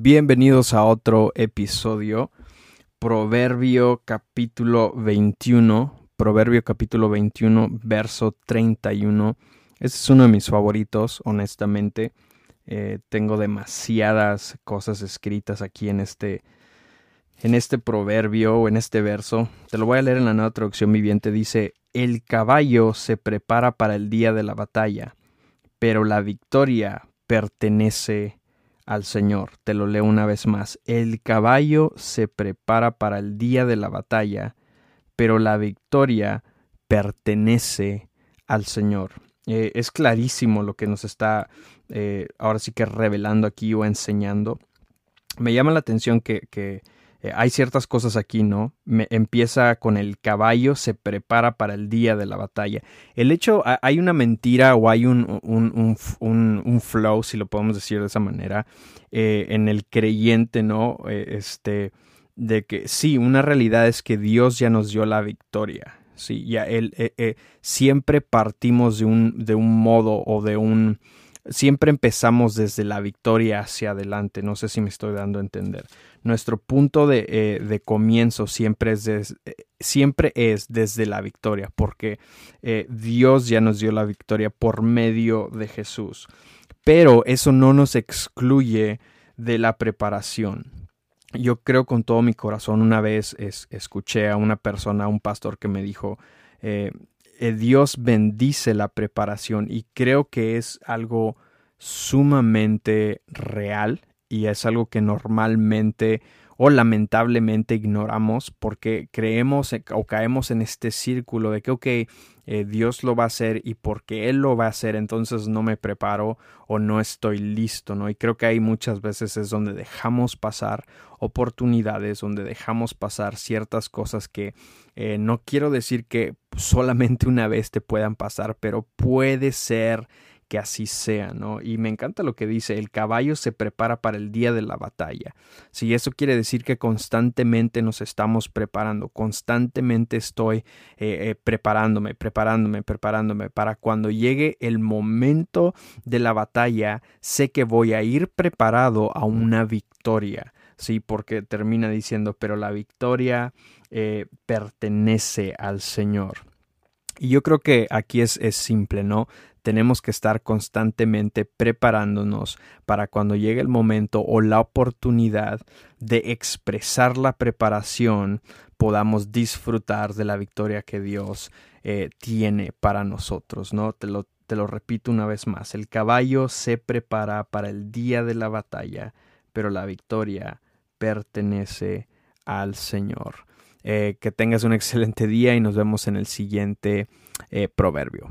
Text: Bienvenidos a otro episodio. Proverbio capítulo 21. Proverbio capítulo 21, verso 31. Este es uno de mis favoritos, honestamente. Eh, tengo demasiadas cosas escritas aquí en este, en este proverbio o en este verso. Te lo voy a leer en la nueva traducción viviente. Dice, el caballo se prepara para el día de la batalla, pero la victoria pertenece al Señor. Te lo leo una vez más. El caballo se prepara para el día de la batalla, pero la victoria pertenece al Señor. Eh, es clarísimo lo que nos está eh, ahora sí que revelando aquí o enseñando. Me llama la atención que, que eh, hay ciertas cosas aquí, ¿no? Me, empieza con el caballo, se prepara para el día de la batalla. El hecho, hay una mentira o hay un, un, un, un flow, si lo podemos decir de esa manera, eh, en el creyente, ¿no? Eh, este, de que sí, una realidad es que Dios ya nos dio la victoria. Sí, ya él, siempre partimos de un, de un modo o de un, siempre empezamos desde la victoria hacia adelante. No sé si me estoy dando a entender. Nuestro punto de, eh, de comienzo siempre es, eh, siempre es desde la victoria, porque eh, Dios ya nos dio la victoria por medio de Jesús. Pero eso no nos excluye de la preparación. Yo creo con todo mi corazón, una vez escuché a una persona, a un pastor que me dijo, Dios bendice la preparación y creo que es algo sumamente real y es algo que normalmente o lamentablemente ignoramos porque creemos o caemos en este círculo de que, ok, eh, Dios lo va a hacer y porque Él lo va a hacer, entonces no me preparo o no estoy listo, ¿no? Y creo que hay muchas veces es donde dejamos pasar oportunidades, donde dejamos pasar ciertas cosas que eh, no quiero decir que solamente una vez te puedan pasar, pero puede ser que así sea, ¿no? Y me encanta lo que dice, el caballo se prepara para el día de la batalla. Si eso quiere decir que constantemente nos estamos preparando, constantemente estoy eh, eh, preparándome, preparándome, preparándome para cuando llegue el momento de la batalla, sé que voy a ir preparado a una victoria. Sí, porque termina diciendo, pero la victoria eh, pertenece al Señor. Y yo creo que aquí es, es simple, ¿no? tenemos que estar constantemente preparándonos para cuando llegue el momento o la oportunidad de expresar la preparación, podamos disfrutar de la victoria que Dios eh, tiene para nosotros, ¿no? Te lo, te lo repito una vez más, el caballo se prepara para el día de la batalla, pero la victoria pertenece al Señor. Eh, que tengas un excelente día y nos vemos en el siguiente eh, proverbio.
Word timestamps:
Bienvenidos 0.00 0.74
a 0.74 0.84
otro 0.84 1.32
episodio. 1.34 2.30
Proverbio 3.00 4.00
capítulo 4.04 4.92
21. 4.94 6.08
Proverbio 6.16 6.62
capítulo 6.62 7.08
21, 7.08 7.66
verso 7.82 8.36
31. 8.46 9.36
Este 9.80 9.98
es 9.98 10.08
uno 10.08 10.22
de 10.22 10.28
mis 10.28 10.48
favoritos, 10.48 11.20
honestamente. 11.24 12.12
Eh, 12.66 13.00
tengo 13.08 13.36
demasiadas 13.38 14.56
cosas 14.62 15.02
escritas 15.02 15.62
aquí 15.62 15.88
en 15.88 15.98
este, 15.98 16.44
en 17.38 17.56
este 17.56 17.78
proverbio 17.78 18.56
o 18.56 18.68
en 18.68 18.76
este 18.76 19.02
verso. 19.02 19.48
Te 19.68 19.78
lo 19.78 19.86
voy 19.86 19.98
a 19.98 20.02
leer 20.02 20.18
en 20.18 20.26
la 20.26 20.34
nueva 20.34 20.52
traducción 20.52 20.92
viviente. 20.92 21.32
Dice, 21.32 21.74
el 21.92 22.22
caballo 22.22 22.94
se 22.94 23.16
prepara 23.16 23.72
para 23.72 23.96
el 23.96 24.10
día 24.10 24.32
de 24.32 24.44
la 24.44 24.54
batalla, 24.54 25.16
pero 25.80 26.04
la 26.04 26.20
victoria 26.20 27.08
pertenece 27.26 28.37
al 28.88 29.04
Señor. 29.04 29.50
Te 29.64 29.74
lo 29.74 29.86
leo 29.86 30.02
una 30.04 30.24
vez 30.24 30.46
más. 30.46 30.80
El 30.86 31.20
caballo 31.20 31.92
se 31.96 32.26
prepara 32.26 32.92
para 32.92 33.18
el 33.18 33.36
día 33.36 33.66
de 33.66 33.76
la 33.76 33.90
batalla, 33.90 34.56
pero 35.14 35.38
la 35.38 35.58
victoria 35.58 36.42
pertenece 36.88 38.08
al 38.46 38.64
Señor. 38.64 39.12
Eh, 39.46 39.72
es 39.74 39.90
clarísimo 39.90 40.62
lo 40.62 40.72
que 40.72 40.86
nos 40.86 41.04
está 41.04 41.50
eh, 41.90 42.28
ahora 42.38 42.58
sí 42.58 42.72
que 42.72 42.86
revelando 42.86 43.46
aquí 43.46 43.74
o 43.74 43.84
enseñando. 43.84 44.58
Me 45.38 45.52
llama 45.52 45.72
la 45.72 45.80
atención 45.80 46.22
que, 46.22 46.48
que 46.50 46.80
eh, 47.20 47.32
hay 47.34 47.50
ciertas 47.50 47.86
cosas 47.86 48.16
aquí, 48.16 48.44
¿no? 48.44 48.74
Me, 48.84 49.08
empieza 49.10 49.74
con 49.76 49.96
el 49.96 50.18
caballo, 50.18 50.76
se 50.76 50.94
prepara 50.94 51.56
para 51.56 51.74
el 51.74 51.88
día 51.88 52.14
de 52.14 52.26
la 52.26 52.36
batalla. 52.36 52.82
El 53.14 53.32
hecho, 53.32 53.62
hay 53.82 53.98
una 53.98 54.12
mentira 54.12 54.74
o 54.76 54.88
hay 54.88 55.04
un, 55.04 55.40
un, 55.42 55.96
un, 56.20 56.62
un 56.64 56.80
flow, 56.80 57.22
si 57.24 57.36
lo 57.36 57.46
podemos 57.46 57.74
decir 57.74 58.00
de 58.00 58.06
esa 58.06 58.20
manera, 58.20 58.66
eh, 59.10 59.46
en 59.50 59.68
el 59.68 59.84
creyente, 59.86 60.62
¿no? 60.62 60.98
Eh, 61.08 61.34
este, 61.36 61.92
de 62.36 62.64
que 62.64 62.86
sí, 62.86 63.18
una 63.18 63.42
realidad 63.42 63.88
es 63.88 64.02
que 64.02 64.16
Dios 64.16 64.58
ya 64.60 64.70
nos 64.70 64.92
dio 64.92 65.04
la 65.04 65.20
victoria. 65.20 65.94
Sí, 66.14 66.46
ya 66.46 66.64
él, 66.64 66.94
siempre 67.60 68.20
partimos 68.20 68.98
de 68.98 69.04
un, 69.04 69.44
de 69.44 69.54
un 69.54 69.80
modo 69.80 70.24
o 70.26 70.42
de 70.42 70.56
un, 70.56 70.98
siempre 71.50 71.90
empezamos 71.90 72.54
desde 72.54 72.84
la 72.84 73.00
victoria 73.00 73.60
hacia 73.60 73.92
adelante. 73.92 74.42
No 74.42 74.56
sé 74.56 74.68
si 74.68 74.80
me 74.80 74.88
estoy 74.88 75.12
dando 75.14 75.38
a 75.38 75.42
entender. 75.42 75.86
Nuestro 76.22 76.58
punto 76.58 77.06
de, 77.06 77.26
eh, 77.28 77.60
de 77.62 77.80
comienzo 77.80 78.46
siempre 78.46 78.92
es, 78.92 79.08
eh, 79.08 79.26
siempre 79.80 80.32
es 80.34 80.66
desde 80.68 81.06
la 81.06 81.20
victoria, 81.20 81.70
porque 81.74 82.18
eh, 82.62 82.86
Dios 82.88 83.48
ya 83.48 83.60
nos 83.60 83.80
dio 83.80 83.92
la 83.92 84.04
victoria 84.04 84.50
por 84.50 84.82
medio 84.82 85.48
de 85.52 85.68
Jesús. 85.68 86.26
Pero 86.84 87.24
eso 87.26 87.52
no 87.52 87.72
nos 87.72 87.94
excluye 87.94 89.00
de 89.36 89.58
la 89.58 89.76
preparación. 89.76 90.72
Yo 91.34 91.56
creo 91.56 91.84
con 91.84 92.04
todo 92.04 92.22
mi 92.22 92.32
corazón, 92.32 92.80
una 92.80 93.02
vez 93.02 93.36
escuché 93.38 94.30
a 94.30 94.36
una 94.36 94.56
persona, 94.56 95.04
a 95.04 95.08
un 95.08 95.20
pastor 95.20 95.58
que 95.58 95.68
me 95.68 95.82
dijo, 95.82 96.18
Dios 97.38 97.96
bendice 97.98 98.74
la 98.74 98.88
preparación 98.88 99.66
y 99.70 99.84
creo 99.94 100.28
que 100.28 100.56
es 100.56 100.80
algo 100.84 101.36
sumamente 101.78 103.22
real 103.28 104.00
y 104.28 104.46
es 104.46 104.66
algo 104.66 104.86
que 104.86 105.00
normalmente 105.00 106.20
o 106.60 106.70
lamentablemente 106.70 107.76
ignoramos 107.76 108.50
porque 108.50 109.08
creemos 109.12 109.74
o 109.92 110.04
caemos 110.04 110.50
en 110.50 110.60
este 110.60 110.90
círculo 110.90 111.52
de 111.52 111.62
que, 111.62 111.70
ok, 111.70 111.86
eh, 111.86 112.64
Dios 112.66 113.04
lo 113.04 113.14
va 113.14 113.24
a 113.24 113.28
hacer 113.28 113.60
y 113.64 113.74
porque 113.74 114.28
Él 114.28 114.38
lo 114.38 114.56
va 114.56 114.66
a 114.66 114.70
hacer, 114.70 114.96
entonces 114.96 115.46
no 115.46 115.62
me 115.62 115.76
preparo 115.76 116.36
o 116.66 116.80
no 116.80 117.00
estoy 117.00 117.38
listo, 117.38 117.94
¿no? 117.94 118.10
Y 118.10 118.16
creo 118.16 118.36
que 118.36 118.46
hay 118.46 118.58
muchas 118.58 119.00
veces 119.00 119.36
es 119.36 119.50
donde 119.50 119.72
dejamos 119.72 120.34
pasar 120.34 120.84
oportunidades, 121.20 122.20
donde 122.20 122.42
dejamos 122.42 122.92
pasar 122.92 123.36
ciertas 123.36 123.88
cosas 123.88 124.26
que 124.26 124.54
eh, 124.96 125.16
no 125.16 125.42
quiero 125.44 125.70
decir 125.70 126.06
que 126.06 126.34
solamente 126.56 127.28
una 127.28 127.46
vez 127.46 127.70
te 127.70 127.80
puedan 127.80 128.16
pasar, 128.16 128.56
pero 128.58 128.82
puede 128.96 129.52
ser 129.52 130.08
que 130.48 130.58
así 130.58 130.86
sea, 130.86 131.32
¿no? 131.32 131.60
Y 131.60 131.78
me 131.78 131.88
encanta 131.88 132.22
lo 132.22 132.34
que 132.34 132.46
dice, 132.46 132.78
el 132.78 132.90
caballo 132.90 133.36
se 133.36 133.52
prepara 133.52 134.00
para 134.00 134.16
el 134.16 134.32
día 134.32 134.52
de 134.52 134.62
la 134.62 134.76
batalla. 134.76 135.34
Si 135.70 135.94
eso 135.94 136.10
quiere 136.10 136.34
decir 136.34 136.64
que 136.64 136.78
constantemente 136.78 137.82
nos 137.82 138.00
estamos 138.00 138.48
preparando, 138.48 139.08
constantemente 139.08 140.16
estoy 140.16 140.58
eh, 140.96 141.30
eh, 141.30 141.34
preparándome, 141.42 142.14
preparándome, 142.14 142.82
preparándome 142.82 143.50
para 143.50 143.76
cuando 143.76 144.10
llegue 144.10 144.56
el 144.60 144.78
momento 144.78 145.74
de 146.04 146.18
la 146.18 146.32
batalla, 146.32 147.02
sé 147.20 147.50
que 147.50 147.64
voy 147.64 147.92
a 147.92 148.02
ir 148.02 148.28
preparado 148.28 149.16
a 149.16 149.24
una 149.24 149.64
victoria. 149.64 150.54
Sí, 150.76 151.00
porque 151.00 151.42
termina 151.42 151.90
diciendo, 151.90 152.34
pero 152.38 152.54
la 152.56 152.70
victoria 152.70 153.52
eh, 153.90 154.26
pertenece 154.46 155.54
al 155.58 155.80
Señor. 155.80 156.47
Y 157.18 157.28
yo 157.28 157.42
creo 157.42 157.58
que 157.58 157.86
aquí 157.90 158.20
es, 158.20 158.36
es 158.38 158.56
simple, 158.56 159.02
¿no? 159.02 159.28
tenemos 159.68 160.00
que 160.00 160.10
estar 160.10 160.42
constantemente 160.42 161.44
preparándonos 161.44 162.58
para 162.86 163.06
cuando 163.06 163.36
llegue 163.36 163.60
el 163.60 163.68
momento 163.68 164.22
o 164.22 164.40
la 164.40 164.60
oportunidad 164.60 165.60
de 166.00 166.22
expresar 166.32 167.18
la 167.18 167.34
preparación, 167.34 168.40
podamos 168.78 169.30
disfrutar 169.30 170.14
de 170.14 170.24
la 170.24 170.38
victoria 170.38 170.80
que 170.80 171.00
Dios 171.00 171.50
eh, 171.82 172.08
tiene 172.16 172.72
para 172.80 173.04
nosotros, 173.04 173.74
¿no? 173.74 173.92
Te 173.92 174.06
lo, 174.06 174.26
te 174.46 174.56
lo 174.56 174.66
repito 174.66 175.10
una 175.10 175.26
vez 175.26 175.46
más, 175.46 175.74
el 175.74 175.86
caballo 175.86 176.48
se 176.48 176.78
prepara 176.78 177.44
para 177.44 177.68
el 177.68 177.92
día 177.92 178.24
de 178.24 178.36
la 178.36 178.48
batalla, 178.48 179.12
pero 179.52 179.68
la 179.68 179.84
victoria 179.84 180.62
pertenece 180.96 182.08
al 182.48 182.74
Señor. 182.74 183.46
Eh, 183.84 184.18
que 184.20 184.32
tengas 184.32 184.64
un 184.64 184.72
excelente 184.72 185.26
día 185.26 185.54
y 185.54 185.60
nos 185.60 185.76
vemos 185.76 186.08
en 186.08 186.16
el 186.16 186.26
siguiente 186.26 187.08
eh, 187.50 187.68
proverbio. 187.68 188.28